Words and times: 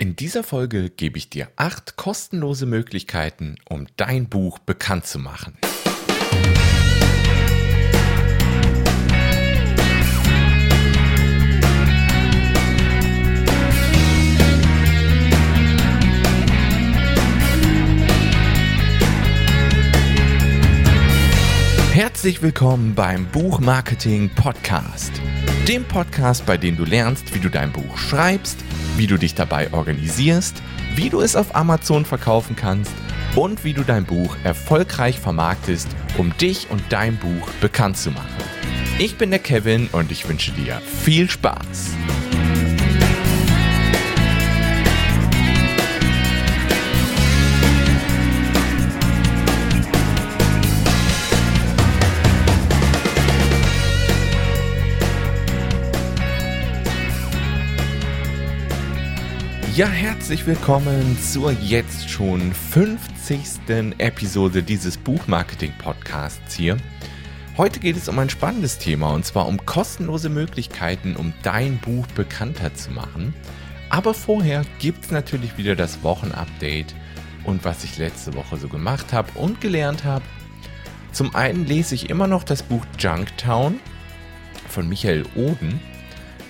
In 0.00 0.14
dieser 0.14 0.44
Folge 0.44 0.90
gebe 0.90 1.18
ich 1.18 1.28
dir 1.28 1.48
acht 1.56 1.96
kostenlose 1.96 2.66
Möglichkeiten, 2.66 3.56
um 3.68 3.88
dein 3.96 4.28
Buch 4.28 4.60
bekannt 4.60 5.06
zu 5.06 5.18
machen. 5.18 5.58
Herzlich 21.92 22.40
willkommen 22.40 22.94
beim 22.94 23.26
Buchmarketing 23.32 24.30
Podcast. 24.36 25.10
Dem 25.66 25.82
Podcast, 25.82 26.46
bei 26.46 26.56
dem 26.56 26.76
du 26.76 26.84
lernst, 26.84 27.34
wie 27.34 27.40
du 27.40 27.50
dein 27.50 27.72
Buch 27.72 27.98
schreibst, 27.98 28.58
wie 28.98 29.06
du 29.06 29.16
dich 29.16 29.34
dabei 29.34 29.72
organisierst, 29.72 30.60
wie 30.94 31.08
du 31.08 31.20
es 31.20 31.36
auf 31.36 31.54
Amazon 31.54 32.04
verkaufen 32.04 32.56
kannst 32.56 32.92
und 33.36 33.64
wie 33.64 33.72
du 33.72 33.84
dein 33.84 34.04
Buch 34.04 34.36
erfolgreich 34.44 35.20
vermarktest, 35.20 35.88
um 36.18 36.36
dich 36.36 36.68
und 36.70 36.82
dein 36.90 37.16
Buch 37.16 37.48
bekannt 37.60 37.96
zu 37.96 38.10
machen. 38.10 38.28
Ich 38.98 39.16
bin 39.16 39.30
der 39.30 39.38
Kevin 39.38 39.88
und 39.92 40.10
ich 40.10 40.28
wünsche 40.28 40.50
dir 40.50 40.82
viel 41.04 41.30
Spaß. 41.30 41.94
Ja, 59.78 59.86
herzlich 59.86 60.44
willkommen 60.44 61.16
zur 61.22 61.52
jetzt 61.52 62.10
schon 62.10 62.52
50. 62.52 63.94
Episode 63.98 64.64
dieses 64.64 64.96
Buchmarketing-Podcasts 64.96 66.56
hier. 66.56 66.78
Heute 67.56 67.78
geht 67.78 67.96
es 67.96 68.08
um 68.08 68.18
ein 68.18 68.28
spannendes 68.28 68.78
Thema 68.78 69.10
und 69.14 69.24
zwar 69.24 69.46
um 69.46 69.64
kostenlose 69.66 70.30
Möglichkeiten, 70.30 71.14
um 71.14 71.32
dein 71.44 71.78
Buch 71.78 72.08
bekannter 72.08 72.74
zu 72.74 72.90
machen. 72.90 73.32
Aber 73.88 74.14
vorher 74.14 74.64
gibt 74.80 75.04
es 75.04 75.10
natürlich 75.12 75.56
wieder 75.58 75.76
das 75.76 76.02
Wochenupdate 76.02 76.92
und 77.44 77.64
was 77.64 77.84
ich 77.84 77.98
letzte 77.98 78.34
Woche 78.34 78.56
so 78.56 78.66
gemacht 78.66 79.12
habe 79.12 79.30
und 79.38 79.60
gelernt 79.60 80.02
habe. 80.02 80.24
Zum 81.12 81.36
einen 81.36 81.66
lese 81.66 81.94
ich 81.94 82.10
immer 82.10 82.26
noch 82.26 82.42
das 82.42 82.64
Buch 82.64 82.84
Junktown 82.98 83.78
von 84.68 84.88
Michael 84.88 85.24
Oden. 85.36 85.80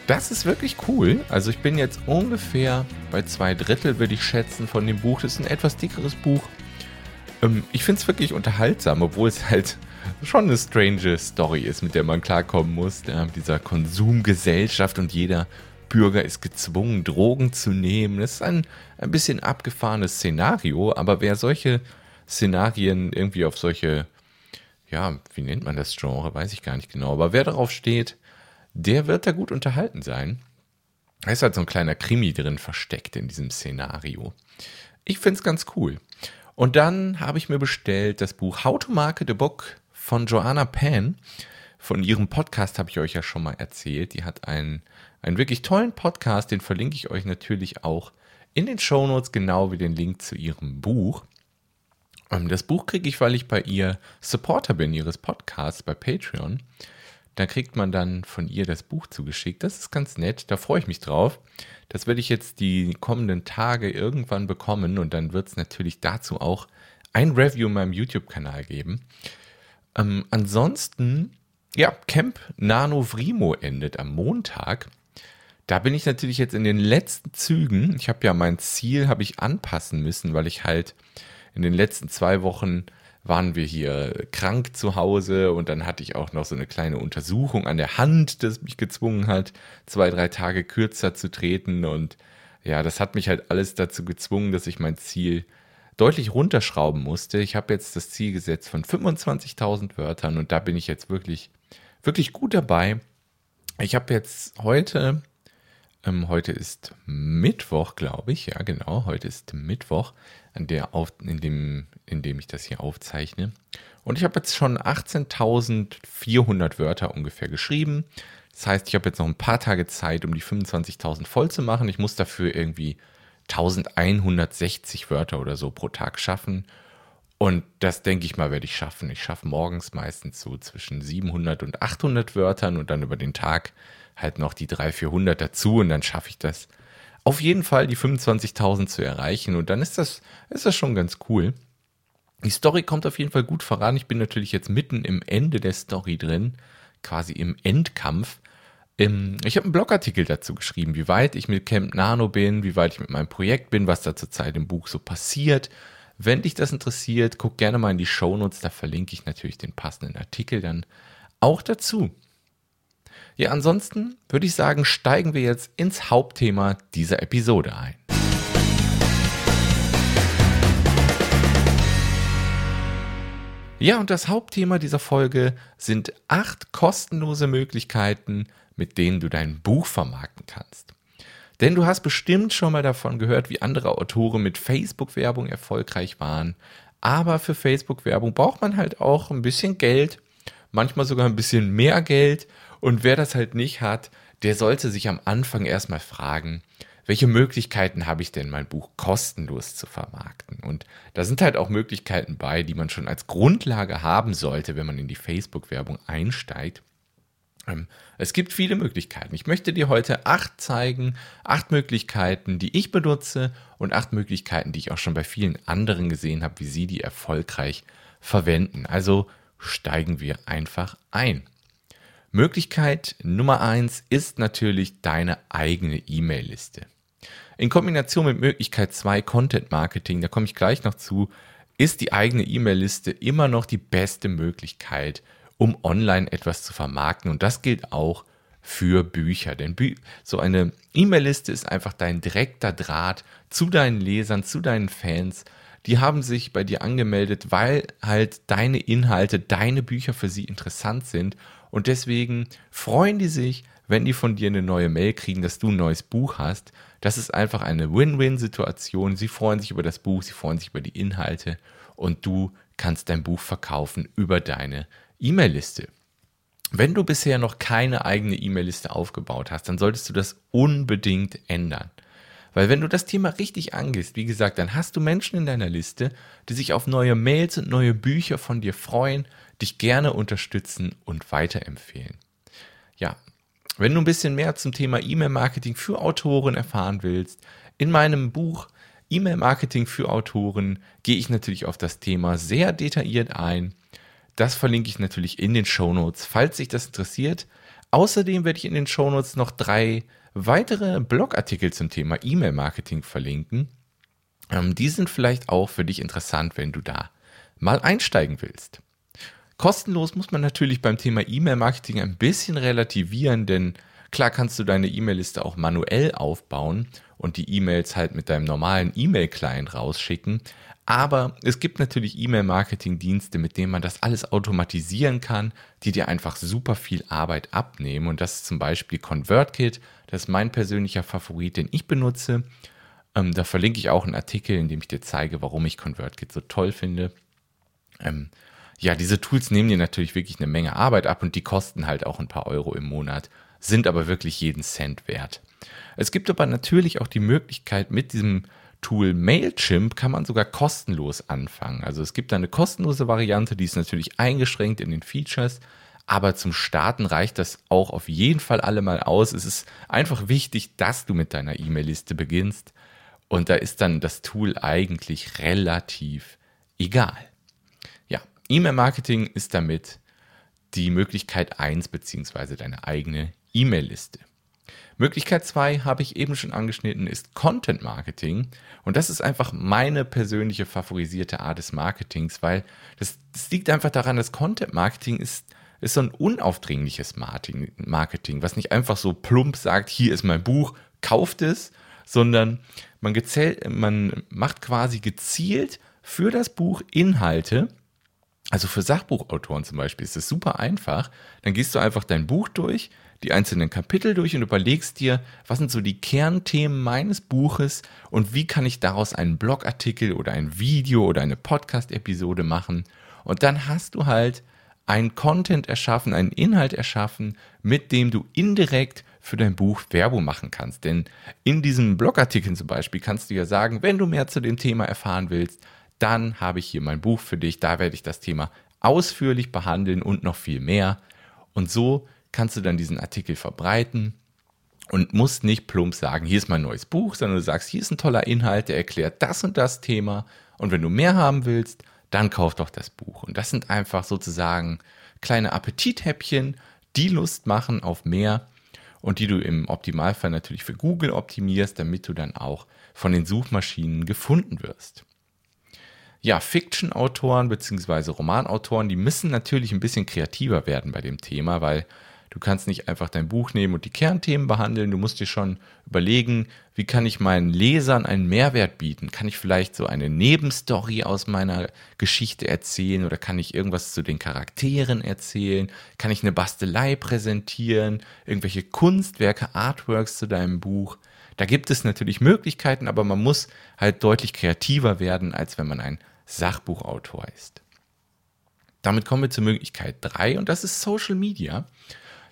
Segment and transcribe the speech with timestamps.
[0.08, 1.20] Das ist wirklich cool.
[1.28, 5.20] Also ich bin jetzt ungefähr bei zwei Drittel, würde ich schätzen, von dem Buch.
[5.20, 6.42] Das ist ein etwas dickeres Buch.
[7.42, 9.76] Ähm, ich finde es wirklich unterhaltsam, obwohl es halt
[10.22, 13.02] schon eine strange Story ist, mit der man klarkommen muss.
[13.36, 15.46] Dieser Konsumgesellschaft und jeder
[15.90, 18.18] Bürger ist gezwungen, Drogen zu nehmen.
[18.18, 21.82] Das ist ein, ein bisschen abgefahrenes Szenario, aber wer solche
[22.26, 24.06] Szenarien irgendwie auf solche,
[24.90, 28.16] ja, wie nennt man das Genre, weiß ich gar nicht genau, aber wer darauf steht,
[28.74, 30.40] der wird da gut unterhalten sein.
[31.22, 34.32] Da ist halt so ein kleiner Krimi drin versteckt in diesem Szenario.
[35.04, 35.98] Ich finde es ganz cool.
[36.54, 40.64] Und dann habe ich mir bestellt das Buch How to Market a Book von Joanna
[40.64, 41.16] Pan.
[41.78, 44.14] Von ihrem Podcast habe ich euch ja schon mal erzählt.
[44.14, 44.82] Die hat einen,
[45.22, 48.12] einen wirklich tollen Podcast, den verlinke ich euch natürlich auch
[48.54, 51.24] in den Show Notes, genau wie den Link zu ihrem Buch.
[52.30, 56.62] Ähm, das Buch kriege ich, weil ich bei ihr Supporter bin, ihres Podcasts bei Patreon.
[57.38, 59.62] Da kriegt man dann von ihr das Buch zugeschickt.
[59.62, 61.38] Das ist ganz nett, da freue ich mich drauf.
[61.88, 66.40] Das werde ich jetzt die kommenden Tage irgendwann bekommen und dann wird es natürlich dazu
[66.40, 66.66] auch
[67.12, 69.02] ein Review in meinem YouTube-Kanal geben.
[69.96, 71.30] Ähm, ansonsten,
[71.76, 74.88] ja, Camp Nano Vrimo endet am Montag.
[75.68, 77.94] Da bin ich natürlich jetzt in den letzten Zügen.
[77.94, 80.96] Ich habe ja mein Ziel, habe ich anpassen müssen, weil ich halt
[81.54, 82.86] in den letzten zwei Wochen
[83.28, 86.98] waren wir hier krank zu Hause und dann hatte ich auch noch so eine kleine
[86.98, 89.52] Untersuchung an der Hand, das mich gezwungen hat,
[89.86, 92.16] zwei, drei Tage kürzer zu treten und
[92.64, 95.44] ja, das hat mich halt alles dazu gezwungen, dass ich mein Ziel
[95.96, 97.38] deutlich runterschrauben musste.
[97.38, 101.50] Ich habe jetzt das Ziel gesetzt von 25.000 Wörtern und da bin ich jetzt wirklich,
[102.02, 103.00] wirklich gut dabei.
[103.80, 105.22] Ich habe jetzt heute,
[106.04, 110.14] ähm, heute ist Mittwoch, glaube ich, ja genau, heute ist Mittwoch
[110.58, 113.52] an der auf, in, dem, in dem ich das hier aufzeichne.
[114.04, 118.04] Und ich habe jetzt schon 18.400 Wörter ungefähr geschrieben.
[118.52, 121.62] Das heißt, ich habe jetzt noch ein paar Tage Zeit, um die 25.000 voll zu
[121.62, 121.88] machen.
[121.88, 122.96] Ich muss dafür irgendwie
[123.50, 126.66] 1160 Wörter oder so pro Tag schaffen.
[127.38, 129.10] Und das denke ich mal, werde ich schaffen.
[129.10, 133.72] Ich schaffe morgens meistens so zwischen 700 und 800 Wörtern und dann über den Tag
[134.16, 136.66] halt noch die 300, 400 dazu und dann schaffe ich das
[137.28, 139.54] auf jeden Fall die 25.000 zu erreichen.
[139.54, 141.52] Und dann ist das, ist das schon ganz cool.
[142.42, 143.98] Die Story kommt auf jeden Fall gut voran.
[143.98, 146.54] Ich bin natürlich jetzt mitten im Ende der Story drin,
[147.02, 148.40] quasi im Endkampf.
[148.96, 152.76] Ähm, ich habe einen Blogartikel dazu geschrieben, wie weit ich mit Camp Nano bin, wie
[152.76, 155.68] weit ich mit meinem Projekt bin, was da zurzeit im Buch so passiert.
[156.16, 159.74] Wenn dich das interessiert, guck gerne mal in die Shownotes, da verlinke ich natürlich den
[159.74, 160.86] passenden Artikel dann
[161.40, 162.08] auch dazu.
[163.40, 167.94] Ja, ansonsten würde ich sagen, steigen wir jetzt ins Hauptthema dieser Episode ein.
[173.78, 179.86] Ja, und das Hauptthema dieser Folge sind acht kostenlose Möglichkeiten, mit denen du dein Buch
[179.86, 180.94] vermarkten kannst.
[181.60, 186.56] Denn du hast bestimmt schon mal davon gehört, wie andere Autoren mit Facebook-Werbung erfolgreich waren.
[187.00, 190.18] Aber für Facebook-Werbung braucht man halt auch ein bisschen Geld,
[190.72, 192.48] manchmal sogar ein bisschen mehr Geld.
[192.80, 194.10] Und wer das halt nicht hat,
[194.42, 196.62] der sollte sich am Anfang erstmal fragen,
[197.06, 200.58] welche Möglichkeiten habe ich denn, mein Buch kostenlos zu vermarkten?
[200.62, 200.84] Und
[201.14, 204.98] da sind halt auch Möglichkeiten bei, die man schon als Grundlage haben sollte, wenn man
[204.98, 206.82] in die Facebook-Werbung einsteigt.
[207.66, 207.86] Ähm,
[208.18, 209.34] es gibt viele Möglichkeiten.
[209.34, 211.14] Ich möchte dir heute acht zeigen,
[211.44, 216.10] acht Möglichkeiten, die ich benutze und acht Möglichkeiten, die ich auch schon bei vielen anderen
[216.10, 217.84] gesehen habe, wie sie die erfolgreich
[218.20, 218.84] verwenden.
[218.84, 219.28] Also
[219.58, 221.48] steigen wir einfach ein.
[222.30, 226.86] Möglichkeit Nummer eins ist natürlich deine eigene E-Mail-Liste.
[227.56, 231.30] In Kombination mit Möglichkeit zwei Content Marketing, da komme ich gleich noch zu,
[231.78, 235.22] ist die eigene E-Mail-Liste immer noch die beste Möglichkeit,
[235.56, 237.30] um online etwas zu vermarkten.
[237.30, 238.24] Und das gilt auch
[238.60, 239.54] für Bücher.
[239.54, 244.90] Denn Bü so eine E-Mail-Liste ist einfach dein direkter Draht zu deinen Lesern, zu deinen
[244.90, 245.44] Fans.
[245.88, 251.06] Die haben sich bei dir angemeldet, weil halt deine Inhalte, deine Bücher für sie interessant
[251.06, 251.34] sind.
[251.70, 255.70] Und deswegen freuen die sich, wenn die von dir eine neue Mail kriegen, dass du
[255.70, 256.72] ein neues Buch hast.
[257.00, 259.16] Das ist einfach eine Win-Win-Situation.
[259.16, 261.56] Sie freuen sich über das Buch, sie freuen sich über die Inhalte
[261.96, 264.86] und du kannst dein Buch verkaufen über deine
[265.18, 265.88] E-Mail-Liste.
[266.70, 271.90] Wenn du bisher noch keine eigene E-Mail-Liste aufgebaut hast, dann solltest du das unbedingt ändern.
[272.54, 275.68] Weil wenn du das Thema richtig angehst, wie gesagt, dann hast du Menschen in deiner
[275.68, 276.10] Liste,
[276.48, 279.26] die sich auf neue Mails und neue Bücher von dir freuen,
[279.60, 282.16] dich gerne unterstützen und weiterempfehlen.
[282.96, 283.16] Ja,
[283.76, 287.40] wenn du ein bisschen mehr zum Thema E-Mail-Marketing für Autoren erfahren willst,
[287.76, 288.68] in meinem Buch
[289.10, 293.74] E-Mail-Marketing für Autoren gehe ich natürlich auf das Thema sehr detailliert ein
[294.38, 297.48] das verlinke ich natürlich in den Show Notes, falls sich das interessiert.
[297.90, 300.04] Außerdem werde ich in den Show Notes noch drei
[300.46, 303.68] weitere Blogartikel zum Thema E-Mail-Marketing verlinken.
[304.50, 307.10] Ähm, die sind vielleicht auch für dich interessant, wenn du da
[307.58, 308.80] mal einsteigen willst.
[309.56, 313.74] Kostenlos muss man natürlich beim Thema E-Mail-Marketing ein bisschen relativieren, denn
[314.10, 318.92] klar kannst du deine E-Mail-Liste auch manuell aufbauen und die E-Mails halt mit deinem normalen
[318.94, 320.40] E-Mail-Client rausschicken.
[320.86, 326.36] Aber es gibt natürlich E-Mail-Marketing-Dienste, mit denen man das alles automatisieren kann, die dir einfach
[326.36, 328.06] super viel Arbeit abnehmen.
[328.06, 329.82] Und das ist zum Beispiel ConvertKit.
[330.06, 332.42] Das ist mein persönlicher Favorit, den ich benutze.
[333.14, 336.32] Ähm, da verlinke ich auch einen Artikel, in dem ich dir zeige, warum ich ConvertKit
[336.32, 337.12] so toll finde.
[338.00, 338.30] Ähm,
[338.78, 342.06] ja, diese Tools nehmen dir natürlich wirklich eine Menge Arbeit ab und die kosten halt
[342.06, 343.28] auch ein paar Euro im Monat,
[343.60, 345.42] sind aber wirklich jeden Cent wert.
[345.96, 348.44] Es gibt aber natürlich auch die Möglichkeit, mit diesem
[348.80, 351.82] Tool Mailchimp kann man sogar kostenlos anfangen.
[351.82, 355.60] Also es gibt eine kostenlose Variante, die ist natürlich eingeschränkt in den Features,
[356.06, 359.32] aber zum Starten reicht das auch auf jeden Fall alle mal aus.
[359.32, 362.72] Es ist einfach wichtig, dass du mit deiner E-Mail-Liste beginnst
[363.26, 366.38] und da ist dann das Tool eigentlich relativ
[366.78, 367.18] egal.
[368.08, 369.98] Ja, E-Mail-Marketing ist damit
[370.74, 374.20] die Möglichkeit 1 beziehungsweise deine eigene E-Mail-Liste.
[374.98, 378.48] Möglichkeit 2 habe ich eben schon angeschnitten, ist Content Marketing.
[378.82, 382.64] Und das ist einfach meine persönliche favorisierte Art des Marketings, weil
[382.98, 385.46] das, das liegt einfach daran, dass Content Marketing ist,
[385.80, 390.74] ist so ein unaufdringliches Marketing, was nicht einfach so plump sagt, hier ist mein Buch,
[391.00, 391.70] kauft es,
[392.04, 392.58] sondern
[393.00, 397.68] man, gezählt, man macht quasi gezielt für das Buch Inhalte,
[398.50, 401.10] also für Sachbuchautoren zum Beispiel ist es super einfach.
[401.42, 402.90] Dann gehst du einfach dein Buch durch,
[403.22, 408.32] die einzelnen Kapitel durch und überlegst dir, was sind so die Kernthemen meines Buches und
[408.32, 412.84] wie kann ich daraus einen Blogartikel oder ein Video oder eine Podcast-Episode machen.
[413.24, 414.42] Und dann hast du halt
[414.86, 420.50] einen Content erschaffen, einen Inhalt erschaffen, mit dem du indirekt für dein Buch Werbung machen
[420.50, 420.84] kannst.
[420.84, 421.04] Denn
[421.44, 424.86] in diesem Blogartikel zum Beispiel kannst du ja sagen, wenn du mehr zu dem Thema
[424.86, 425.60] erfahren willst,
[425.98, 427.60] dann habe ich hier mein Buch für dich.
[427.60, 428.50] Da werde ich das Thema
[428.80, 431.00] ausführlich behandeln und noch viel mehr.
[431.52, 434.14] Und so kannst du dann diesen Artikel verbreiten
[434.90, 437.90] und musst nicht plump sagen, hier ist mein neues Buch, sondern du sagst, hier ist
[437.90, 440.24] ein toller Inhalt, der erklärt das und das Thema.
[440.56, 443.24] Und wenn du mehr haben willst, dann kauf doch das Buch.
[443.24, 444.78] Und das sind einfach sozusagen
[445.20, 446.56] kleine Appetithäppchen,
[446.96, 448.46] die Lust machen auf mehr
[449.00, 453.26] und die du im Optimalfall natürlich für Google optimierst, damit du dann auch von den
[453.26, 455.04] Suchmaschinen gefunden wirst
[456.20, 458.10] ja, Fiction-Autoren bzw.
[458.10, 461.86] Romanautoren, die müssen natürlich ein bisschen kreativer werden bei dem Thema, weil
[462.30, 464.90] du kannst nicht einfach dein Buch nehmen und die Kernthemen behandeln.
[464.90, 469.10] Du musst dir schon überlegen, wie kann ich meinen Lesern einen Mehrwert bieten?
[469.10, 474.02] Kann ich vielleicht so eine Nebenstory aus meiner Geschichte erzählen oder kann ich irgendwas zu
[474.02, 475.70] den Charakteren erzählen?
[475.98, 478.02] Kann ich eine Bastelei präsentieren?
[478.26, 480.98] Irgendwelche Kunstwerke, Artworks zu deinem Buch?
[481.38, 483.46] Da gibt es natürlich Möglichkeiten, aber man muss
[483.78, 487.62] halt deutlich kreativer werden, als wenn man ein Sachbuchautor ist.
[488.82, 491.66] Damit kommen wir zur Möglichkeit 3 und das ist Social Media.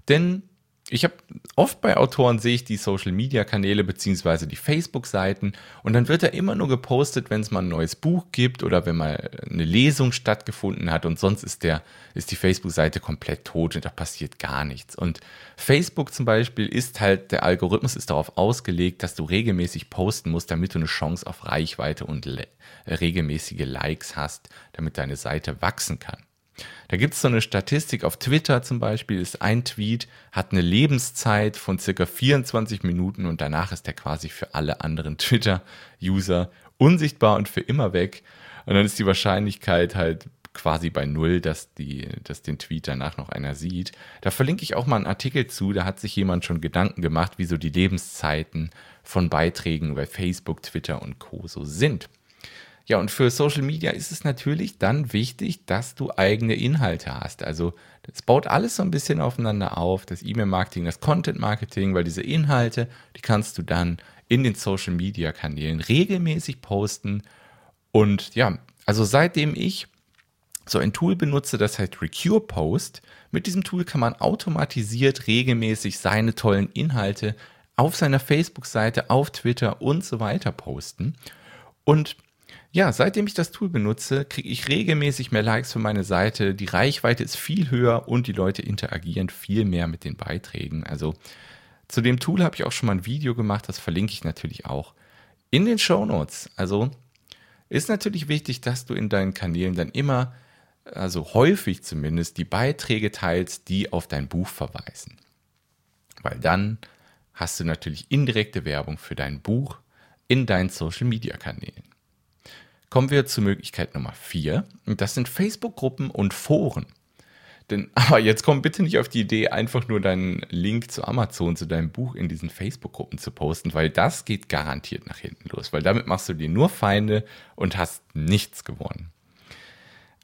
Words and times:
Denn 0.09 0.43
ich 0.89 1.03
habe 1.03 1.15
oft 1.57 1.81
bei 1.81 1.97
Autoren 1.97 2.39
sehe 2.39 2.55
ich 2.55 2.65
die 2.65 2.77
Social 2.77 3.11
Media 3.11 3.43
Kanäle 3.43 3.83
beziehungsweise 3.83 4.47
die 4.47 4.57
Facebook 4.57 5.07
Seiten 5.07 5.53
und 5.83 5.95
dann 5.95 6.07
wird 6.07 6.23
da 6.23 6.29
immer 6.29 6.55
nur 6.55 6.69
gepostet, 6.69 7.29
wenn 7.29 7.41
es 7.41 7.51
mal 7.51 7.61
ein 7.61 7.69
neues 7.69 7.97
Buch 7.97 8.27
gibt 8.31 8.63
oder 8.63 8.87
wenn 8.87 8.97
mal 8.97 9.31
eine 9.51 9.65
Lesung 9.65 10.13
stattgefunden 10.13 10.93
hat 10.93 11.05
und 11.05 11.19
sonst 11.19 11.43
ist 11.43 11.65
der 11.65 11.83
ist 12.15 12.31
die 12.31 12.37
Facebook 12.37 12.71
Seite 12.71 13.01
komplett 13.01 13.45
tot 13.45 13.75
und 13.75 13.85
da 13.85 13.89
passiert 13.89 14.39
gar 14.39 14.65
nichts. 14.65 14.95
Und 14.95 15.19
Facebook 15.57 16.15
zum 16.15 16.25
Beispiel 16.25 16.67
ist 16.67 17.01
halt 17.01 17.33
der 17.33 17.43
Algorithmus 17.43 17.97
ist 17.97 18.11
darauf 18.11 18.37
ausgelegt, 18.39 19.03
dass 19.03 19.17
du 19.17 19.25
regelmäßig 19.25 19.91
posten 19.91 20.31
musst, 20.31 20.53
damit 20.53 20.75
du 20.75 20.79
eine 20.79 20.87
Chance 20.87 21.27
auf 21.27 21.47
Reichweite 21.47 22.07
und 22.07 22.29
regelmäßige 22.87 23.65
Likes 23.67 24.15
hast, 24.15 24.51
damit 24.73 24.99
deine 24.99 25.17
Seite 25.17 25.61
wachsen 25.61 25.99
kann. 25.99 26.19
Da 26.89 26.97
gibt 26.97 27.15
es 27.15 27.21
so 27.21 27.29
eine 27.29 27.41
Statistik 27.41 28.05
auf 28.05 28.17
Twitter 28.17 28.63
zum 28.63 28.79
Beispiel, 28.79 29.21
ist 29.21 29.43
ein 29.43 29.65
Tweet, 29.65 30.09
hat 30.33 30.53
eine 30.53 30.61
Lebenszeit 30.61 31.57
von 31.57 31.79
circa 31.79 32.07
24 32.07 32.83
Minuten 32.83 33.27
und 33.27 33.41
danach 33.41 33.73
ist 33.73 33.87
er 33.87 33.95
quasi 33.95 34.29
für 34.29 34.55
alle 34.55 34.81
anderen 34.81 35.19
Twitter-User 35.19 36.51
unsichtbar 36.79 37.37
und 37.37 37.49
für 37.49 37.61
immer 37.61 37.93
weg. 37.93 38.23
Und 38.67 38.75
dann 38.75 38.85
ist 38.85 38.99
die 38.99 39.07
Wahrscheinlichkeit 39.07 39.95
halt 39.95 40.27
quasi 40.57 40.91
bei 40.91 41.05
null, 41.05 41.41
dass, 41.41 41.75
die, 41.75 42.09
dass 42.25 42.43
den 42.43 42.59
Tweet 42.59 42.89
danach 42.89 43.17
noch 43.19 43.29
einer 43.29 43.55
sieht. 43.55 43.93
Da 44.23 44.31
verlinke 44.31 44.63
ich 44.63 44.75
auch 44.75 44.87
mal 44.87 44.97
einen 44.97 45.07
Artikel 45.07 45.47
zu, 45.47 45.73
da 45.73 45.85
hat 45.85 46.01
sich 46.01 46.17
jemand 46.17 46.45
schon 46.45 46.61
Gedanken 46.61 47.03
gemacht, 47.03 47.33
wie 47.37 47.45
so 47.45 47.57
die 47.57 47.69
Lebenszeiten 47.69 48.71
von 49.03 49.29
Beiträgen 49.29 49.95
bei 49.95 50.07
Facebook, 50.07 50.63
Twitter 50.63 51.03
und 51.03 51.19
Co. 51.19 51.47
so 51.47 51.65
sind. 51.65 52.09
Ja, 52.89 52.99
und 52.99 53.11
für 53.11 53.31
Social 53.31 53.63
Media 53.63 53.91
ist 53.91 54.13
es 54.13 54.23
natürlich 54.23 54.79
dann 54.79 55.13
wichtig, 55.13 55.67
dass 55.67 55.97
du 55.97 56.13
eigene 56.17 56.55
Inhalte 56.55 57.19
hast. 57.19 57.43
Also 57.43 57.75
es 58.03 58.23
baut 58.23 58.47
alles 58.47 58.77
so 58.77 58.83
ein 58.85 58.93
bisschen 58.93 59.21
aufeinander 59.21 59.77
auf, 59.77 60.07
das 60.07 60.23
E-Mail-Marketing, 60.23 60.85
das 60.85 61.01
Content-Marketing, 61.01 61.95
weil 61.95 62.05
diese 62.05 62.23
Inhalte, 62.23 62.89
die 63.17 63.23
kannst 63.23 63.59
du 63.59 63.63
dann 63.63 63.99
in 64.29 64.45
den 64.45 64.55
Social 64.55 64.95
Media-Kanälen 64.95 65.81
regelmäßig 65.81 66.63
posten. 66.63 67.25
Und 67.91 68.37
ja, 68.37 68.57
also 68.87 69.03
seitdem 69.03 69.55
ich 69.57 69.89
so 70.65 70.79
ein 70.79 70.93
Tool 70.93 71.17
benutze, 71.17 71.59
das 71.59 71.81
heißt 71.81 72.01
Recure 72.01 72.41
Post, 72.41 73.03
mit 73.33 73.49
diesem 73.49 73.65
Tool 73.65 73.85
kann 73.85 74.01
man 74.01 74.15
automatisiert 74.15 75.27
regelmäßig 75.27 75.99
seine 75.99 76.37
tollen 76.37 76.71
Inhalte 76.73 77.35
auf 77.75 77.97
seiner 77.97 78.21
Facebook-Seite, 78.21 79.11
auf 79.11 79.31
Twitter 79.31 79.83
und 79.83 80.05
so 80.05 80.21
weiter 80.21 80.53
posten. 80.53 81.17
Und 81.85 82.17
ja, 82.73 82.93
seitdem 82.93 83.27
ich 83.27 83.35
das 83.35 83.53
Tool 83.53 83.69
benutze, 83.69 84.25
kriege 84.25 84.49
ich 84.49 84.69
regelmäßig 84.69 85.33
mehr 85.33 85.43
Likes 85.43 85.73
für 85.73 85.79
meine 85.79 86.05
Seite. 86.05 86.55
Die 86.55 86.67
Reichweite 86.67 87.25
ist 87.25 87.37
viel 87.37 87.71
höher 87.71 88.09
und 88.09 88.27
die 88.27 88.33
Leute 88.33 88.63
interagieren 88.63 89.31
viel 89.31 89.65
mehr 89.65 89.87
mit 89.87 90.05
den 90.05 90.17
Beiträgen. 90.17 90.85
Also 90.85 91.15
zu 91.89 92.01
dem 92.01 92.19
Tool 92.19 92.43
habe 92.43 92.57
ich 92.57 92.65
auch 92.65 92.73
schon 92.73 92.89
mal 92.89 92.97
ein 92.97 93.07
Video 93.07 93.35
gemacht, 93.35 93.69
das 93.69 93.79
verlinke 93.79 94.13
ich 94.13 94.25
natürlich 94.25 94.67
auch 94.67 94.95
in 95.51 95.65
den 95.65 95.79
Show 95.79 96.05
Notes. 96.05 96.51
Also 96.57 96.91
ist 97.69 97.89
natürlich 97.89 98.29
wichtig, 98.29 98.61
dass 98.61 98.85
du 98.85 98.95
in 98.95 99.09
deinen 99.09 99.35
Kanälen 99.35 99.75
dann 99.75 99.91
immer, 99.91 100.35
also 100.85 101.35
häufig 101.35 101.83
zumindest, 101.83 102.37
die 102.37 102.45
Beiträge 102.45 103.11
teilst, 103.11 103.69
die 103.69 103.93
auf 103.93 104.07
dein 104.07 104.29
Buch 104.29 104.49
verweisen. 104.49 105.17
Weil 106.23 106.39
dann 106.39 106.79
hast 107.35 107.61
du 107.61 107.65
natürlich 107.65 108.07
indirekte 108.11 108.65
Werbung 108.65 108.99
für 108.99 109.15
dein 109.15 109.41
Buch 109.41 109.79
in 110.29 110.47
deinen 110.47 110.69
Social 110.69 111.07
Media 111.07 111.37
Kanälen. 111.37 111.85
Kommen 112.97 113.11
wir 113.11 113.27
zur 113.27 113.45
Möglichkeit 113.45 113.95
Nummer 113.95 114.15
vier. 114.15 114.65
Und 114.87 115.03
das 115.03 115.13
sind 115.13 115.29
Facebook-Gruppen 115.29 116.09
und 116.09 116.33
Foren. 116.33 116.87
Denn, 117.69 117.91
aber 117.95 118.19
jetzt 118.19 118.43
komm 118.43 118.63
bitte 118.63 118.83
nicht 118.83 118.97
auf 118.99 119.11
die 119.11 119.21
Idee, 119.21 119.49
einfach 119.49 119.87
nur 119.87 120.01
deinen 120.01 120.41
Link 120.49 120.91
zu 120.91 121.05
Amazon, 121.05 121.57
zu 121.57 121.67
deinem 121.67 121.91
Buch 121.91 122.15
in 122.15 122.31
diesen 122.31 122.49
Facebook-Gruppen 122.49 123.19
zu 123.19 123.33
posten, 123.33 123.75
weil 123.75 123.91
das 123.91 124.25
geht 124.25 124.49
garantiert 124.49 125.07
nach 125.07 125.19
hinten 125.19 125.47
los, 125.51 125.75
weil 125.75 125.83
damit 125.83 126.07
machst 126.07 126.31
du 126.31 126.33
dir 126.33 126.49
nur 126.49 126.71
Feinde 126.71 127.27
und 127.55 127.77
hast 127.77 128.03
nichts 128.15 128.65
gewonnen. 128.65 129.11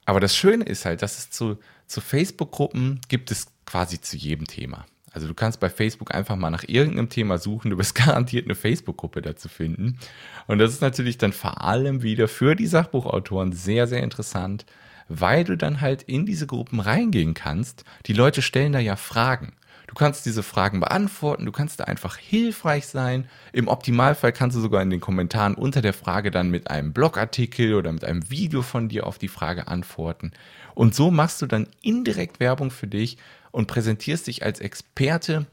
Aber 0.06 0.20
das 0.20 0.34
Schöne 0.34 0.64
ist 0.64 0.86
halt, 0.86 1.02
dass 1.02 1.18
es 1.18 1.28
zu, 1.28 1.58
zu 1.86 2.00
Facebook-Gruppen 2.00 3.02
gibt 3.06 3.30
es 3.30 3.48
quasi 3.66 4.00
zu 4.00 4.16
jedem 4.16 4.46
Thema. 4.46 4.86
Also 5.12 5.28
du 5.28 5.34
kannst 5.34 5.60
bei 5.60 5.68
Facebook 5.68 6.14
einfach 6.14 6.36
mal 6.36 6.50
nach 6.50 6.64
irgendeinem 6.66 7.08
Thema 7.08 7.38
suchen, 7.38 7.70
du 7.70 7.78
wirst 7.78 7.94
garantiert 8.06 8.46
eine 8.46 8.54
Facebook-Gruppe 8.54 9.22
dazu 9.22 9.48
finden. 9.48 9.98
Und 10.46 10.58
das 10.58 10.72
ist 10.72 10.82
natürlich 10.82 11.18
dann 11.18 11.32
vor 11.32 11.62
allem 11.62 12.02
wieder 12.02 12.28
für 12.28 12.54
die 12.54 12.66
Sachbuchautoren 12.66 13.52
sehr, 13.52 13.86
sehr 13.86 14.02
interessant, 14.02 14.64
weil 15.08 15.44
du 15.44 15.56
dann 15.56 15.80
halt 15.80 16.02
in 16.02 16.26
diese 16.26 16.46
Gruppen 16.46 16.80
reingehen 16.80 17.34
kannst. 17.34 17.84
Die 18.06 18.14
Leute 18.14 18.42
stellen 18.42 18.72
da 18.72 18.78
ja 18.78 18.96
Fragen. 18.96 19.52
Du 19.92 19.98
kannst 19.98 20.24
diese 20.24 20.42
Fragen 20.42 20.80
beantworten, 20.80 21.44
du 21.44 21.52
kannst 21.52 21.78
da 21.78 21.84
einfach 21.84 22.16
hilfreich 22.16 22.86
sein. 22.86 23.28
Im 23.52 23.68
Optimalfall 23.68 24.32
kannst 24.32 24.56
du 24.56 24.60
sogar 24.62 24.80
in 24.80 24.88
den 24.88 25.00
Kommentaren 25.00 25.54
unter 25.54 25.82
der 25.82 25.92
Frage 25.92 26.30
dann 26.30 26.48
mit 26.48 26.70
einem 26.70 26.94
Blogartikel 26.94 27.74
oder 27.74 27.92
mit 27.92 28.02
einem 28.02 28.30
Video 28.30 28.62
von 28.62 28.88
dir 28.88 29.06
auf 29.06 29.18
die 29.18 29.28
Frage 29.28 29.68
antworten. 29.68 30.32
Und 30.74 30.94
so 30.94 31.10
machst 31.10 31.42
du 31.42 31.46
dann 31.46 31.66
indirekt 31.82 32.40
Werbung 32.40 32.70
für 32.70 32.86
dich 32.86 33.18
und 33.52 33.68
präsentierst 33.68 34.26
dich 34.26 34.42
als 34.42 34.60
Experte, 34.60 35.46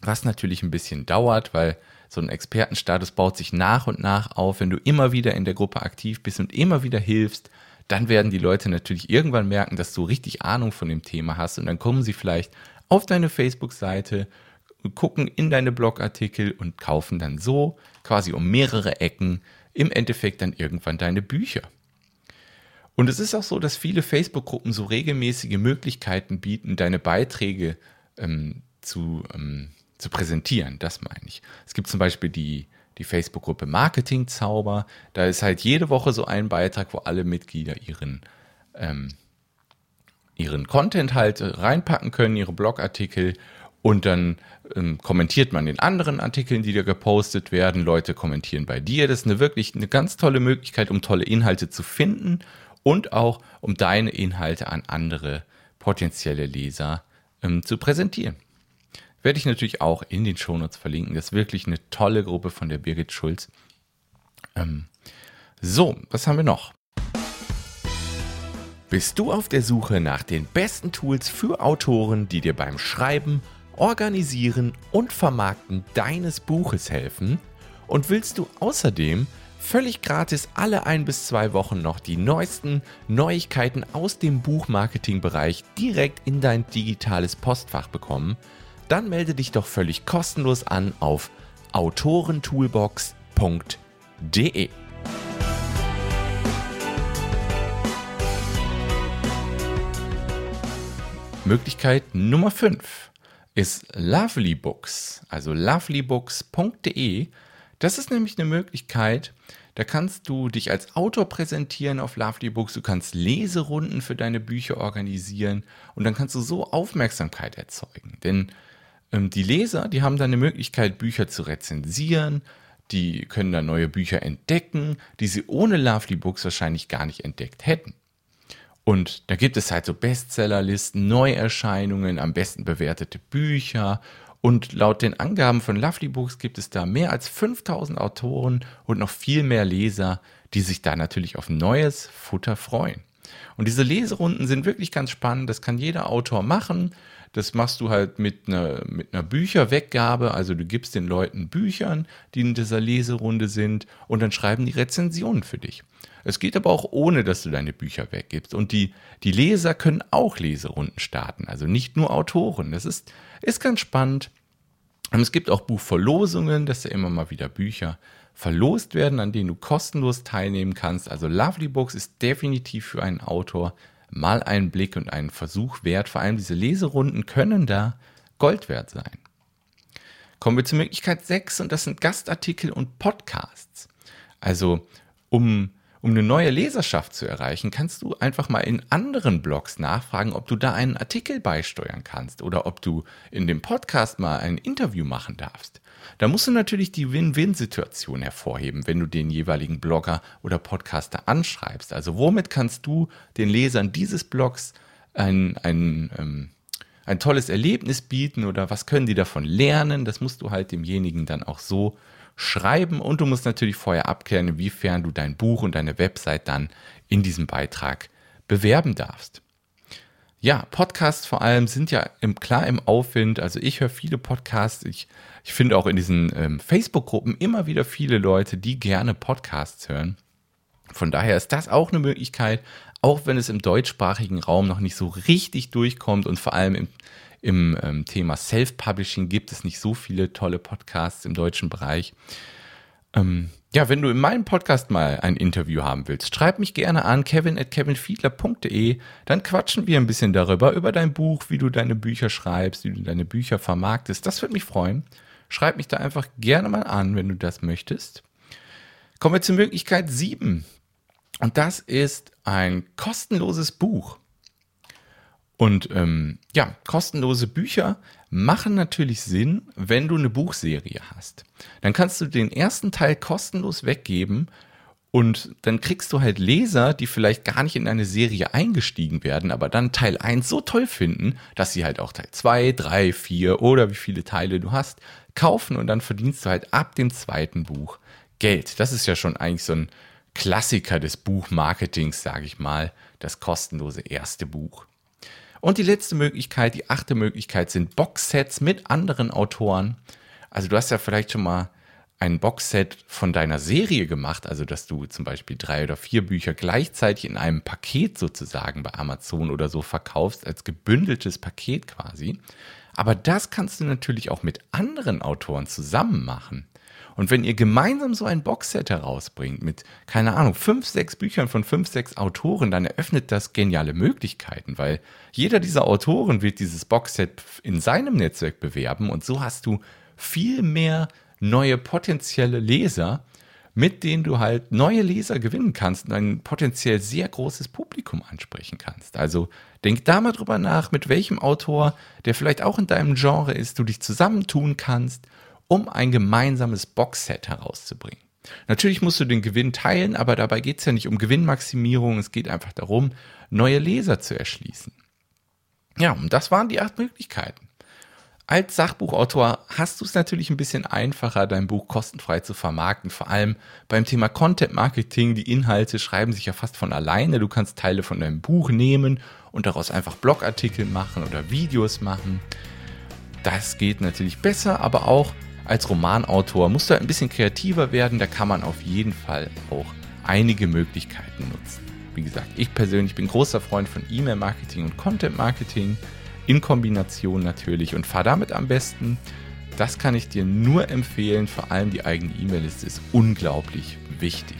was 0.00 0.24
natürlich 0.24 0.62
ein 0.62 0.70
bisschen 0.72 1.06
dauert, 1.06 1.54
weil 1.54 1.76
so 2.08 2.20
ein 2.20 2.28
Expertenstatus 2.28 3.12
baut 3.12 3.36
sich 3.36 3.52
nach 3.52 3.86
und 3.86 4.00
nach 4.00 4.36
auf. 4.36 4.60
Wenn 4.60 4.70
du 4.70 4.78
immer 4.78 5.12
wieder 5.12 5.34
in 5.34 5.44
der 5.44 5.54
Gruppe 5.54 5.82
aktiv 5.82 6.22
bist 6.22 6.40
und 6.40 6.52
immer 6.52 6.82
wieder 6.82 6.98
hilfst, 6.98 7.50
dann 7.88 8.08
werden 8.08 8.30
die 8.30 8.38
Leute 8.38 8.68
natürlich 8.68 9.10
irgendwann 9.10 9.48
merken, 9.48 9.76
dass 9.76 9.92
du 9.92 10.04
richtig 10.04 10.42
Ahnung 10.42 10.72
von 10.72 10.88
dem 10.88 11.02
Thema 11.02 11.36
hast 11.36 11.58
und 11.58 11.66
dann 11.66 11.78
kommen 11.78 12.02
sie 12.02 12.14
vielleicht 12.14 12.52
auf 12.88 13.06
deine 13.06 13.28
Facebook-Seite, 13.28 14.26
gucken 14.94 15.28
in 15.28 15.50
deine 15.50 15.72
Blogartikel 15.72 16.52
und 16.52 16.78
kaufen 16.78 17.18
dann 17.18 17.38
so 17.38 17.76
quasi 18.02 18.32
um 18.32 18.50
mehrere 18.50 19.00
Ecken 19.00 19.42
im 19.72 19.90
Endeffekt 19.90 20.40
dann 20.40 20.52
irgendwann 20.52 20.98
deine 20.98 21.22
Bücher. 21.22 21.62
Und 22.96 23.08
es 23.08 23.18
ist 23.18 23.34
auch 23.34 23.42
so, 23.42 23.58
dass 23.58 23.76
viele 23.76 24.02
Facebook-Gruppen 24.02 24.72
so 24.72 24.84
regelmäßige 24.84 25.58
Möglichkeiten 25.58 26.40
bieten, 26.40 26.76
deine 26.76 26.98
Beiträge 26.98 27.76
ähm, 28.16 28.62
zu, 28.80 29.24
ähm, 29.34 29.70
zu 29.98 30.10
präsentieren. 30.10 30.78
Das 30.78 31.00
meine 31.02 31.26
ich. 31.26 31.42
Es 31.66 31.74
gibt 31.74 31.88
zum 31.88 31.98
Beispiel 31.98 32.30
die, 32.30 32.68
die 32.98 33.04
Facebook-Gruppe 33.04 33.66
Marketing 33.66 34.28
Zauber. 34.28 34.86
Da 35.12 35.26
ist 35.26 35.42
halt 35.42 35.62
jede 35.62 35.88
Woche 35.88 36.12
so 36.12 36.24
ein 36.26 36.48
Beitrag, 36.48 36.94
wo 36.94 36.98
alle 36.98 37.24
Mitglieder 37.24 37.82
ihren, 37.82 38.20
ähm, 38.76 39.08
ihren 40.36 40.68
Content 40.68 41.14
halt 41.14 41.40
reinpacken 41.40 42.12
können, 42.12 42.36
ihre 42.36 42.52
Blogartikel. 42.52 43.34
Und 43.82 44.06
dann 44.06 44.38
ähm, 44.76 44.98
kommentiert 44.98 45.52
man 45.52 45.66
den 45.66 45.80
anderen 45.80 46.20
Artikeln, 46.20 46.62
die 46.62 46.72
da 46.72 46.82
gepostet 46.82 47.50
werden. 47.50 47.84
Leute 47.84 48.14
kommentieren 48.14 48.66
bei 48.66 48.78
dir. 48.78 49.08
Das 49.08 49.20
ist 49.20 49.26
eine 49.26 49.40
wirklich 49.40 49.74
eine 49.74 49.88
ganz 49.88 50.16
tolle 50.16 50.38
Möglichkeit, 50.38 50.92
um 50.92 51.02
tolle 51.02 51.24
Inhalte 51.24 51.68
zu 51.68 51.82
finden 51.82 52.38
und 52.84 53.12
auch 53.12 53.40
um 53.60 53.74
deine 53.74 54.10
Inhalte 54.10 54.68
an 54.70 54.84
andere 54.86 55.42
potenzielle 55.80 56.46
Leser 56.46 57.02
ähm, 57.42 57.64
zu 57.64 57.76
präsentieren. 57.76 58.36
Werde 59.22 59.38
ich 59.38 59.46
natürlich 59.46 59.80
auch 59.80 60.02
in 60.08 60.22
den 60.22 60.36
Shownotes 60.36 60.76
verlinken. 60.76 61.14
Das 61.14 61.26
ist 61.26 61.32
wirklich 61.32 61.66
eine 61.66 61.78
tolle 61.90 62.22
Gruppe 62.22 62.50
von 62.50 62.68
der 62.68 62.78
Birgit 62.78 63.10
Schulz. 63.10 63.48
Ähm, 64.54 64.84
so, 65.60 65.96
was 66.10 66.26
haben 66.26 66.36
wir 66.36 66.44
noch? 66.44 66.72
Bist 68.90 69.18
du 69.18 69.32
auf 69.32 69.48
der 69.48 69.62
Suche 69.62 69.98
nach 69.98 70.22
den 70.22 70.44
besten 70.44 70.92
Tools 70.92 71.28
für 71.28 71.60
Autoren, 71.60 72.28
die 72.28 72.40
dir 72.40 72.54
beim 72.54 72.78
Schreiben, 72.78 73.42
Organisieren 73.76 74.72
und 74.92 75.12
Vermarkten 75.12 75.84
deines 75.94 76.38
Buches 76.38 76.90
helfen? 76.90 77.40
Und 77.86 78.08
willst 78.10 78.38
du 78.38 78.46
außerdem 78.60 79.26
völlig 79.64 80.02
gratis 80.02 80.48
alle 80.54 80.86
ein 80.86 81.04
bis 81.06 81.26
zwei 81.26 81.54
Wochen 81.54 81.80
noch 81.80 81.98
die 81.98 82.18
neuesten 82.18 82.82
Neuigkeiten 83.08 83.86
aus 83.94 84.18
dem 84.18 84.42
Buchmarketing-Bereich 84.42 85.64
direkt 85.78 86.20
in 86.26 86.42
dein 86.42 86.66
digitales 86.66 87.34
Postfach 87.34 87.88
bekommen, 87.88 88.36
dann 88.88 89.08
melde 89.08 89.34
dich 89.34 89.52
doch 89.52 89.64
völlig 89.64 90.04
kostenlos 90.04 90.66
an 90.66 90.92
auf 91.00 91.30
autorentoolbox.de. 91.72 94.68
Möglichkeit 101.46 102.14
Nummer 102.14 102.50
5 102.50 103.10
ist 103.54 103.86
Lovely 103.96 104.54
Books, 104.54 105.22
also 105.28 105.54
lovelybooks.de 105.54 107.28
das 107.78 107.98
ist 107.98 108.10
nämlich 108.10 108.38
eine 108.38 108.48
Möglichkeit, 108.48 109.32
da 109.74 109.84
kannst 109.84 110.28
du 110.28 110.48
dich 110.48 110.70
als 110.70 110.94
Autor 110.94 111.28
präsentieren 111.28 111.98
auf 111.98 112.16
Lovely 112.16 112.50
Books, 112.50 112.74
du 112.74 112.82
kannst 112.82 113.14
Leserunden 113.14 114.02
für 114.02 114.14
deine 114.14 114.40
Bücher 114.40 114.76
organisieren 114.76 115.64
und 115.94 116.04
dann 116.04 116.14
kannst 116.14 116.34
du 116.34 116.40
so 116.40 116.70
Aufmerksamkeit 116.70 117.56
erzeugen. 117.56 118.18
Denn 118.22 118.52
ähm, 119.10 119.30
die 119.30 119.42
Leser, 119.42 119.88
die 119.88 120.02
haben 120.02 120.16
dann 120.16 120.30
eine 120.30 120.36
Möglichkeit, 120.36 120.98
Bücher 120.98 121.26
zu 121.26 121.42
rezensieren, 121.42 122.42
die 122.90 123.26
können 123.26 123.50
dann 123.50 123.66
neue 123.66 123.88
Bücher 123.88 124.22
entdecken, 124.22 124.98
die 125.18 125.26
sie 125.26 125.44
ohne 125.46 125.76
Lovely 125.76 126.16
Books 126.16 126.44
wahrscheinlich 126.44 126.88
gar 126.88 127.06
nicht 127.06 127.24
entdeckt 127.24 127.66
hätten. 127.66 127.94
Und 128.84 129.30
da 129.30 129.36
gibt 129.36 129.56
es 129.56 129.70
halt 129.70 129.86
so 129.86 129.94
Bestsellerlisten, 129.94 131.08
Neuerscheinungen, 131.08 132.18
am 132.18 132.34
besten 132.34 132.64
bewertete 132.64 133.18
Bücher 133.18 134.00
Und 134.44 134.74
laut 134.74 135.00
den 135.00 135.18
Angaben 135.18 135.62
von 135.62 135.74
Lovely 135.74 136.08
Books 136.08 136.36
gibt 136.36 136.58
es 136.58 136.68
da 136.68 136.84
mehr 136.84 137.10
als 137.12 137.28
5000 137.28 137.98
Autoren 137.98 138.62
und 138.84 138.98
noch 138.98 139.08
viel 139.08 139.42
mehr 139.42 139.64
Leser, 139.64 140.20
die 140.52 140.60
sich 140.60 140.82
da 140.82 140.96
natürlich 140.96 141.38
auf 141.38 141.48
neues 141.48 142.06
Futter 142.08 142.54
freuen. 142.54 143.00
Und 143.56 143.68
diese 143.68 143.82
Leserunden 143.82 144.46
sind 144.46 144.66
wirklich 144.66 144.92
ganz 144.92 145.08
spannend. 145.08 145.48
Das 145.48 145.62
kann 145.62 145.78
jeder 145.78 146.10
Autor 146.10 146.42
machen. 146.42 146.94
Das 147.34 147.52
machst 147.52 147.80
du 147.80 147.90
halt 147.90 148.20
mit 148.20 148.46
einer, 148.46 148.82
mit 148.86 149.12
einer 149.12 149.24
Bücherweggabe. 149.24 150.32
Also 150.32 150.54
du 150.54 150.64
gibst 150.64 150.94
den 150.94 151.08
Leuten 151.08 151.48
Büchern, 151.48 152.06
die 152.34 152.40
in 152.40 152.54
dieser 152.54 152.80
Leserunde 152.80 153.48
sind, 153.48 153.86
und 154.06 154.22
dann 154.22 154.32
schreiben 154.32 154.64
die 154.66 154.72
Rezensionen 154.72 155.42
für 155.42 155.58
dich. 155.58 155.82
Es 156.22 156.38
geht 156.38 156.56
aber 156.56 156.70
auch 156.70 156.86
ohne, 156.92 157.24
dass 157.24 157.42
du 157.42 157.50
deine 157.50 157.72
Bücher 157.72 158.10
weggibst. 158.12 158.54
Und 158.54 158.70
die, 158.70 158.94
die 159.24 159.32
Leser 159.32 159.74
können 159.74 160.02
auch 160.12 160.38
Leserunden 160.38 160.98
starten. 160.98 161.46
Also 161.48 161.66
nicht 161.66 161.96
nur 161.96 162.12
Autoren. 162.12 162.70
Das 162.70 162.86
ist, 162.86 163.12
ist 163.42 163.60
ganz 163.60 163.80
spannend. 163.80 164.30
Und 165.10 165.20
es 165.20 165.32
gibt 165.32 165.50
auch 165.50 165.62
Buchverlosungen, 165.62 166.66
dass 166.66 166.82
da 166.82 166.88
immer 166.88 167.10
mal 167.10 167.30
wieder 167.30 167.48
Bücher 167.48 167.98
verlost 168.32 168.94
werden, 168.94 169.18
an 169.18 169.32
denen 169.32 169.48
du 169.48 169.54
kostenlos 169.56 170.22
teilnehmen 170.22 170.74
kannst. 170.74 171.10
Also 171.10 171.26
Lovely 171.26 171.68
Books 171.68 171.96
ist 171.96 172.22
definitiv 172.22 172.86
für 172.86 173.02
einen 173.02 173.20
Autor 173.20 173.74
mal 174.14 174.42
einen 174.42 174.70
Blick 174.70 174.96
und 174.96 175.12
einen 175.12 175.30
Versuch 175.30 175.84
wert. 175.84 176.08
Vor 176.08 176.20
allem 176.20 176.36
diese 176.36 176.54
Leserunden 176.54 177.26
können 177.26 177.66
da 177.66 177.98
Gold 178.38 178.68
wert 178.68 178.90
sein. 178.90 179.18
Kommen 180.40 180.56
wir 180.56 180.64
zur 180.64 180.78
Möglichkeit 180.78 181.24
6 181.24 181.60
und 181.60 181.72
das 181.72 181.84
sind 181.84 182.00
Gastartikel 182.00 182.70
und 182.70 182.98
Podcasts. 182.98 183.88
Also 184.40 184.86
um 185.30 185.70
um 186.04 186.10
eine 186.10 186.22
neue 186.22 186.50
Leserschaft 186.50 187.14
zu 187.14 187.26
erreichen, 187.26 187.70
kannst 187.70 188.02
du 188.02 188.14
einfach 188.20 188.50
mal 188.50 188.60
in 188.60 188.82
anderen 188.90 189.40
Blogs 189.40 189.78
nachfragen, 189.78 190.34
ob 190.34 190.46
du 190.46 190.54
da 190.54 190.74
einen 190.74 190.98
Artikel 190.98 191.40
beisteuern 191.40 192.04
kannst 192.04 192.42
oder 192.42 192.66
ob 192.66 192.82
du 192.82 193.04
in 193.30 193.46
dem 193.46 193.62
Podcast 193.62 194.18
mal 194.18 194.36
ein 194.36 194.58
Interview 194.58 195.06
machen 195.06 195.38
darfst. 195.38 195.80
Da 196.18 196.28
musst 196.28 196.46
du 196.46 196.50
natürlich 196.50 196.92
die 196.92 197.10
Win-Win-Situation 197.10 198.20
hervorheben, 198.20 198.86
wenn 198.86 199.00
du 199.00 199.06
den 199.06 199.30
jeweiligen 199.30 199.80
Blogger 199.80 200.20
oder 200.42 200.58
Podcaster 200.58 201.26
anschreibst. 201.26 201.94
Also 201.94 202.18
womit 202.18 202.50
kannst 202.50 202.84
du 202.84 203.08
den 203.38 203.48
Lesern 203.48 203.90
dieses 203.90 204.24
Blogs 204.24 204.74
ein, 205.14 205.56
ein, 205.62 206.10
ähm, 206.18 206.50
ein 207.06 207.18
tolles 207.18 207.48
Erlebnis 207.48 208.02
bieten 208.02 208.44
oder 208.44 208.68
was 208.68 208.84
können 208.84 209.06
die 209.06 209.14
davon 209.14 209.44
lernen? 209.44 210.04
Das 210.04 210.20
musst 210.20 210.42
du 210.42 210.50
halt 210.50 210.70
demjenigen 210.70 211.24
dann 211.24 211.42
auch 211.42 211.60
so 211.60 211.96
schreiben 212.36 213.00
und 213.00 213.20
du 213.20 213.26
musst 213.26 213.44
natürlich 213.44 213.76
vorher 213.76 214.08
abklären, 214.08 214.48
inwiefern 214.48 215.02
du 215.02 215.10
dein 215.10 215.36
Buch 215.36 215.62
und 215.62 215.74
deine 215.74 215.98
Website 215.98 216.48
dann 216.48 216.68
in 217.08 217.22
diesem 217.22 217.46
Beitrag 217.46 218.08
bewerben 218.48 218.94
darfst. 218.94 219.42
Ja, 220.40 220.66
Podcasts 220.70 221.24
vor 221.24 221.40
allem 221.40 221.68
sind 221.68 221.90
ja 221.90 222.10
im, 222.20 222.34
klar 222.34 222.66
im 222.66 222.78
Aufwind. 222.80 223.40
Also 223.40 223.58
ich 223.60 223.80
höre 223.80 223.88
viele 223.88 224.18
Podcasts. 224.18 224.84
Ich, 224.84 225.08
ich 225.42 225.54
finde 225.54 225.78
auch 225.78 225.86
in 225.86 225.96
diesen 225.96 226.30
ähm, 226.36 226.60
Facebook-Gruppen 226.60 227.36
immer 227.38 227.66
wieder 227.66 227.84
viele 227.84 228.18
Leute, 228.18 228.58
die 228.58 228.78
gerne 228.78 229.14
Podcasts 229.14 229.88
hören. 229.88 230.18
Von 230.92 231.10
daher 231.10 231.38
ist 231.38 231.52
das 231.52 231.68
auch 231.68 231.92
eine 231.92 231.98
Möglichkeit, 231.98 232.60
auch 233.00 233.22
wenn 233.24 233.38
es 233.38 233.48
im 233.48 233.62
deutschsprachigen 233.62 234.38
Raum 234.38 234.68
noch 234.68 234.80
nicht 234.80 234.96
so 234.96 235.08
richtig 235.08 235.70
durchkommt 235.70 236.26
und 236.26 236.38
vor 236.38 236.52
allem 236.52 236.74
im, 236.74 236.88
im 237.44 237.76
ähm, 237.82 238.06
Thema 238.06 238.36
Self-Publishing 238.36 239.28
gibt 239.28 239.52
es 239.52 239.64
nicht 239.64 239.78
so 239.78 239.92
viele 239.92 240.32
tolle 240.32 240.58
Podcasts 240.58 241.26
im 241.26 241.34
deutschen 241.34 241.68
Bereich. 241.68 242.14
Ähm, 243.12 243.50
ja, 243.74 243.90
wenn 243.90 244.00
du 244.00 244.08
in 244.08 244.18
meinem 244.18 244.46
Podcast 244.46 244.90
mal 244.90 245.20
ein 245.20 245.36
Interview 245.36 245.82
haben 245.82 246.08
willst, 246.08 246.34
schreib 246.34 246.58
mich 246.58 246.72
gerne 246.72 247.04
an 247.04 247.22
kevin 247.22 247.58
at 247.58 247.70
kevinfiedler.de. 247.70 248.98
Dann 249.26 249.42
quatschen 249.42 249.86
wir 249.86 249.98
ein 249.98 250.06
bisschen 250.06 250.32
darüber, 250.32 250.72
über 250.72 250.90
dein 250.90 251.12
Buch, 251.12 251.44
wie 251.48 251.58
du 251.58 251.68
deine 251.68 251.94
Bücher 251.94 252.30
schreibst, 252.30 252.84
wie 252.84 252.92
du 252.92 253.02
deine 253.02 253.26
Bücher 253.26 253.58
vermarktest. 253.58 254.24
Das 254.24 254.40
würde 254.40 254.54
mich 254.54 254.64
freuen. 254.64 255.04
Schreib 255.50 255.76
mich 255.76 255.86
da 255.86 255.98
einfach 255.98 256.26
gerne 256.38 256.70
mal 256.70 256.84
an, 256.84 257.14
wenn 257.14 257.28
du 257.28 257.36
das 257.36 257.60
möchtest. 257.60 258.22
Kommen 259.20 259.34
wir 259.34 259.42
zur 259.42 259.56
Möglichkeit 259.56 260.08
7. 260.08 260.64
Und 261.40 261.58
das 261.58 261.78
ist 261.78 262.32
ein 262.44 262.86
kostenloses 262.96 263.72
Buch. 263.72 264.18
Und 265.56 265.88
ähm, 265.92 266.38
ja, 266.54 266.74
kostenlose 266.86 267.46
Bücher 267.46 267.98
machen 268.30 268.74
natürlich 268.74 269.22
Sinn, 269.22 269.62
wenn 269.76 270.08
du 270.08 270.16
eine 270.16 270.30
Buchserie 270.30 271.00
hast. 271.14 271.44
Dann 271.80 271.92
kannst 271.92 272.20
du 272.20 272.26
den 272.26 272.50
ersten 272.50 272.90
Teil 272.90 273.14
kostenlos 273.14 273.84
weggeben 273.84 274.48
und 275.12 275.54
dann 275.62 275.80
kriegst 275.80 276.12
du 276.12 276.20
halt 276.20 276.40
Leser, 276.40 276.92
die 276.92 277.06
vielleicht 277.06 277.44
gar 277.44 277.62
nicht 277.62 277.76
in 277.76 277.86
eine 277.86 278.04
Serie 278.04 278.52
eingestiegen 278.52 279.22
werden, 279.22 279.52
aber 279.52 279.68
dann 279.68 279.92
Teil 279.92 280.18
1 280.18 280.48
so 280.48 280.60
toll 280.60 280.88
finden, 280.88 281.38
dass 281.54 281.72
sie 281.72 281.84
halt 281.84 282.00
auch 282.00 282.12
Teil 282.12 282.26
2, 282.32 282.72
3, 282.72 283.12
4 283.12 283.62
oder 283.62 283.90
wie 283.90 283.94
viele 283.94 284.24
Teile 284.24 284.58
du 284.58 284.72
hast, 284.72 284.98
kaufen 285.36 285.76
und 285.76 285.86
dann 285.86 286.00
verdienst 286.00 286.44
du 286.44 286.50
halt 286.50 286.74
ab 286.74 286.96
dem 286.96 287.12
zweiten 287.12 287.62
Buch 287.62 288.00
Geld. 288.40 288.80
Das 288.80 288.92
ist 288.92 289.06
ja 289.06 289.14
schon 289.14 289.36
eigentlich 289.36 289.62
so 289.62 289.74
ein 289.74 289.88
Klassiker 290.34 290.98
des 290.98 291.16
Buchmarketings, 291.16 292.20
sage 292.20 292.46
ich 292.46 292.58
mal, 292.58 292.92
das 293.20 293.38
kostenlose 293.38 294.00
erste 294.00 294.46
Buch. 294.46 294.86
Und 295.64 295.78
die 295.78 295.82
letzte 295.82 296.14
Möglichkeit, 296.14 296.74
die 296.74 296.90
achte 296.90 297.14
Möglichkeit 297.14 297.70
sind 297.70 297.96
Boxsets 297.96 298.60
mit 298.60 298.90
anderen 298.90 299.30
Autoren. 299.30 299.96
Also 300.50 300.68
du 300.68 300.76
hast 300.76 300.90
ja 300.90 300.98
vielleicht 300.98 301.32
schon 301.32 301.42
mal 301.42 301.70
ein 302.18 302.38
Boxset 302.38 302.98
von 303.06 303.32
deiner 303.32 303.58
Serie 303.58 304.06
gemacht, 304.06 304.46
also 304.46 304.66
dass 304.66 304.86
du 304.86 305.06
zum 305.06 305.24
Beispiel 305.24 305.56
drei 305.58 305.84
oder 305.84 305.96
vier 305.96 306.26
Bücher 306.26 306.52
gleichzeitig 306.52 307.24
in 307.24 307.38
einem 307.38 307.62
Paket 307.62 308.18
sozusagen 308.18 308.82
bei 308.82 308.92
Amazon 308.92 309.50
oder 309.50 309.70
so 309.70 309.80
verkaufst, 309.80 310.46
als 310.46 310.64
gebündeltes 310.64 311.38
Paket 311.38 311.86
quasi. 311.86 312.38
Aber 312.94 313.14
das 313.14 313.48
kannst 313.48 313.80
du 313.80 313.84
natürlich 313.84 314.30
auch 314.30 314.42
mit 314.42 314.58
anderen 314.70 315.22
Autoren 315.22 315.66
zusammen 315.66 316.26
machen. 316.26 316.68
Und 317.16 317.30
wenn 317.30 317.44
ihr 317.44 317.54
gemeinsam 317.54 318.14
so 318.14 318.24
ein 318.24 318.42
Boxset 318.42 318.90
herausbringt 318.90 319.62
mit, 319.62 319.84
keine 320.06 320.34
Ahnung, 320.34 320.54
fünf, 320.54 320.86
sechs 320.86 321.16
Büchern 321.16 321.48
von 321.48 321.64
fünf, 321.64 321.88
sechs 321.88 322.16
Autoren, 322.16 322.70
dann 322.70 322.84
eröffnet 322.84 323.30
das 323.30 323.52
geniale 323.52 323.92
Möglichkeiten, 323.92 324.78
weil 324.78 325.00
jeder 325.32 325.60
dieser 325.60 325.86
Autoren 325.86 326.42
wird 326.42 326.58
dieses 326.58 326.84
Boxset 326.84 327.42
in 327.62 327.80
seinem 327.80 328.14
Netzwerk 328.14 328.60
bewerben 328.60 329.10
und 329.10 329.24
so 329.24 329.40
hast 329.40 329.66
du 329.66 329.80
viel 330.16 330.62
mehr 330.62 331.08
neue 331.40 331.78
potenzielle 331.78 332.58
Leser, 332.58 333.24
mit 333.74 334.04
denen 334.04 334.22
du 334.22 334.38
halt 334.38 334.70
neue 334.70 335.02
Leser 335.02 335.40
gewinnen 335.40 335.72
kannst 335.72 336.06
und 336.06 336.12
ein 336.12 336.40
potenziell 336.40 337.00
sehr 337.00 337.28
großes 337.28 337.68
Publikum 337.68 338.22
ansprechen 338.28 338.78
kannst. 338.78 339.16
Also 339.16 339.48
denk 339.82 340.04
da 340.04 340.20
mal 340.20 340.32
drüber 340.32 340.58
nach, 340.58 340.92
mit 340.92 341.08
welchem 341.08 341.40
Autor, 341.40 341.94
der 342.24 342.34
vielleicht 342.34 342.62
auch 342.62 342.78
in 342.78 342.86
deinem 342.86 343.16
Genre 343.16 343.52
ist, 343.52 343.78
du 343.78 343.84
dich 343.84 344.00
zusammentun 344.00 344.76
kannst 344.76 345.26
um 345.68 345.88
ein 345.88 346.12
gemeinsames 346.12 346.86
Boxset 346.86 347.48
herauszubringen. 347.48 348.22
Natürlich 348.68 349.00
musst 349.00 349.20
du 349.20 349.24
den 349.24 349.42
Gewinn 349.42 349.72
teilen, 349.72 350.16
aber 350.16 350.36
dabei 350.36 350.60
geht 350.60 350.78
es 350.78 350.84
ja 350.84 350.92
nicht 350.92 351.08
um 351.08 351.18
Gewinnmaximierung, 351.18 352.18
es 352.18 352.32
geht 352.32 352.48
einfach 352.48 352.72
darum, 352.72 353.12
neue 353.50 353.78
Leser 353.78 354.20
zu 354.20 354.38
erschließen. 354.38 354.92
Ja, 355.98 356.12
und 356.12 356.32
das 356.32 356.50
waren 356.50 356.68
die 356.68 356.80
acht 356.80 356.98
Möglichkeiten. 356.98 357.68
Als 358.46 358.76
Sachbuchautor 358.76 359.64
hast 359.68 360.00
du 360.00 360.04
es 360.04 360.14
natürlich 360.14 360.50
ein 360.50 360.58
bisschen 360.58 360.84
einfacher, 360.84 361.46
dein 361.46 361.66
Buch 361.66 361.88
kostenfrei 361.88 362.40
zu 362.40 362.52
vermarkten. 362.52 363.08
Vor 363.08 363.30
allem 363.30 363.56
beim 363.88 364.04
Thema 364.04 364.28
Content 364.28 364.74
Marketing. 364.74 365.34
Die 365.34 365.50
Inhalte 365.50 365.98
schreiben 365.98 366.34
sich 366.34 366.44
ja 366.44 366.52
fast 366.52 366.76
von 366.76 366.92
alleine. 366.92 367.38
Du 367.38 367.48
kannst 367.48 367.78
Teile 367.78 368.02
von 368.02 368.20
deinem 368.20 368.42
Buch 368.42 368.68
nehmen 368.68 369.20
und 369.50 369.64
daraus 369.64 369.90
einfach 369.90 370.16
Blogartikel 370.16 370.84
machen 370.84 371.24
oder 371.24 371.50
Videos 371.50 372.02
machen. 372.02 372.40
Das 373.44 373.78
geht 373.78 374.02
natürlich 374.02 374.38
besser, 374.38 374.80
aber 374.80 375.08
auch 375.08 375.32
als 375.64 375.88
Romanautor 375.88 376.68
muss 376.68 376.86
da 376.86 376.96
ein 376.96 377.06
bisschen 377.06 377.28
kreativer 377.28 377.92
werden. 377.92 378.18
Da 378.18 378.26
kann 378.26 378.48
man 378.48 378.62
auf 378.62 378.82
jeden 378.82 379.12
Fall 379.12 379.50
auch 379.70 379.86
einige 380.22 380.66
Möglichkeiten 380.66 381.48
nutzen. 381.48 381.84
Wie 382.14 382.22
gesagt, 382.22 382.48
ich 382.56 382.72
persönlich 382.74 383.14
bin 383.14 383.26
großer 383.26 383.60
Freund 383.60 383.88
von 383.88 384.02
E-Mail-Marketing 384.08 384.84
und 384.84 384.96
Content-Marketing 384.96 385.96
in 386.46 386.60
Kombination 386.60 387.42
natürlich 387.42 387.94
und 387.94 388.06
fahre 388.06 388.24
damit 388.24 388.52
am 388.52 388.68
besten. 388.68 389.18
Das 389.76 389.98
kann 389.98 390.14
ich 390.14 390.28
dir 390.28 390.44
nur 390.44 390.88
empfehlen. 390.90 391.48
Vor 391.48 391.72
allem 391.72 391.90
die 391.90 392.04
eigene 392.04 392.32
E-Mail-Liste 392.34 392.86
ist 392.86 393.00
unglaublich 393.12 393.98
wichtig. 394.20 394.56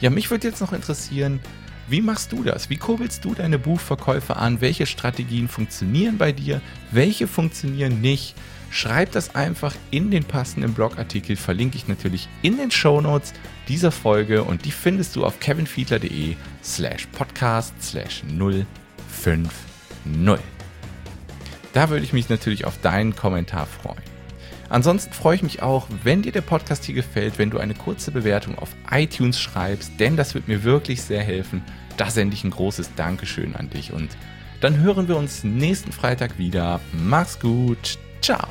Ja, 0.00 0.10
mich 0.10 0.30
würde 0.30 0.48
jetzt 0.48 0.60
noch 0.60 0.72
interessieren, 0.72 1.40
wie 1.88 2.02
machst 2.02 2.32
du 2.32 2.42
das? 2.42 2.70
Wie 2.70 2.76
kurbelst 2.76 3.24
du 3.24 3.34
deine 3.34 3.58
Buchverkäufe 3.58 4.36
an? 4.36 4.60
Welche 4.60 4.86
Strategien 4.86 5.48
funktionieren 5.48 6.18
bei 6.18 6.32
dir? 6.32 6.60
Welche 6.90 7.26
funktionieren 7.26 8.00
nicht? 8.00 8.34
schreib 8.70 9.12
das 9.12 9.34
einfach 9.34 9.74
in 9.90 10.10
den 10.10 10.24
passenden 10.24 10.74
Blogartikel, 10.74 11.36
verlinke 11.36 11.76
ich 11.76 11.88
natürlich 11.88 12.28
in 12.42 12.56
den 12.56 12.70
Show 12.70 13.00
Notes 13.00 13.32
dieser 13.68 13.92
Folge 13.92 14.44
und 14.44 14.64
die 14.64 14.70
findest 14.70 15.16
du 15.16 15.24
auf 15.24 15.40
kevinfiedler.de 15.40 16.36
slash 16.62 17.06
podcast 17.06 17.74
slash 17.82 18.22
050. 18.28 19.50
Da 21.72 21.90
würde 21.90 22.04
ich 22.04 22.12
mich 22.12 22.28
natürlich 22.28 22.64
auf 22.64 22.80
deinen 22.80 23.14
Kommentar 23.14 23.66
freuen. 23.66 24.07
Ansonsten 24.68 25.12
freue 25.12 25.36
ich 25.36 25.42
mich 25.42 25.62
auch, 25.62 25.86
wenn 26.02 26.22
dir 26.22 26.32
der 26.32 26.42
Podcast 26.42 26.84
hier 26.84 26.94
gefällt, 26.94 27.38
wenn 27.38 27.50
du 27.50 27.58
eine 27.58 27.74
kurze 27.74 28.10
Bewertung 28.10 28.58
auf 28.58 28.70
iTunes 28.90 29.40
schreibst, 29.40 29.92
denn 29.98 30.16
das 30.16 30.34
wird 30.34 30.48
mir 30.48 30.62
wirklich 30.62 31.02
sehr 31.02 31.22
helfen. 31.22 31.62
Da 31.96 32.10
sende 32.10 32.34
ich 32.34 32.44
ein 32.44 32.50
großes 32.50 32.94
Dankeschön 32.94 33.56
an 33.56 33.70
dich 33.70 33.92
und 33.92 34.10
dann 34.60 34.78
hören 34.78 35.08
wir 35.08 35.16
uns 35.16 35.44
nächsten 35.44 35.92
Freitag 35.92 36.38
wieder. 36.38 36.80
Mach's 36.92 37.38
gut. 37.38 37.98
Ciao. 38.20 38.48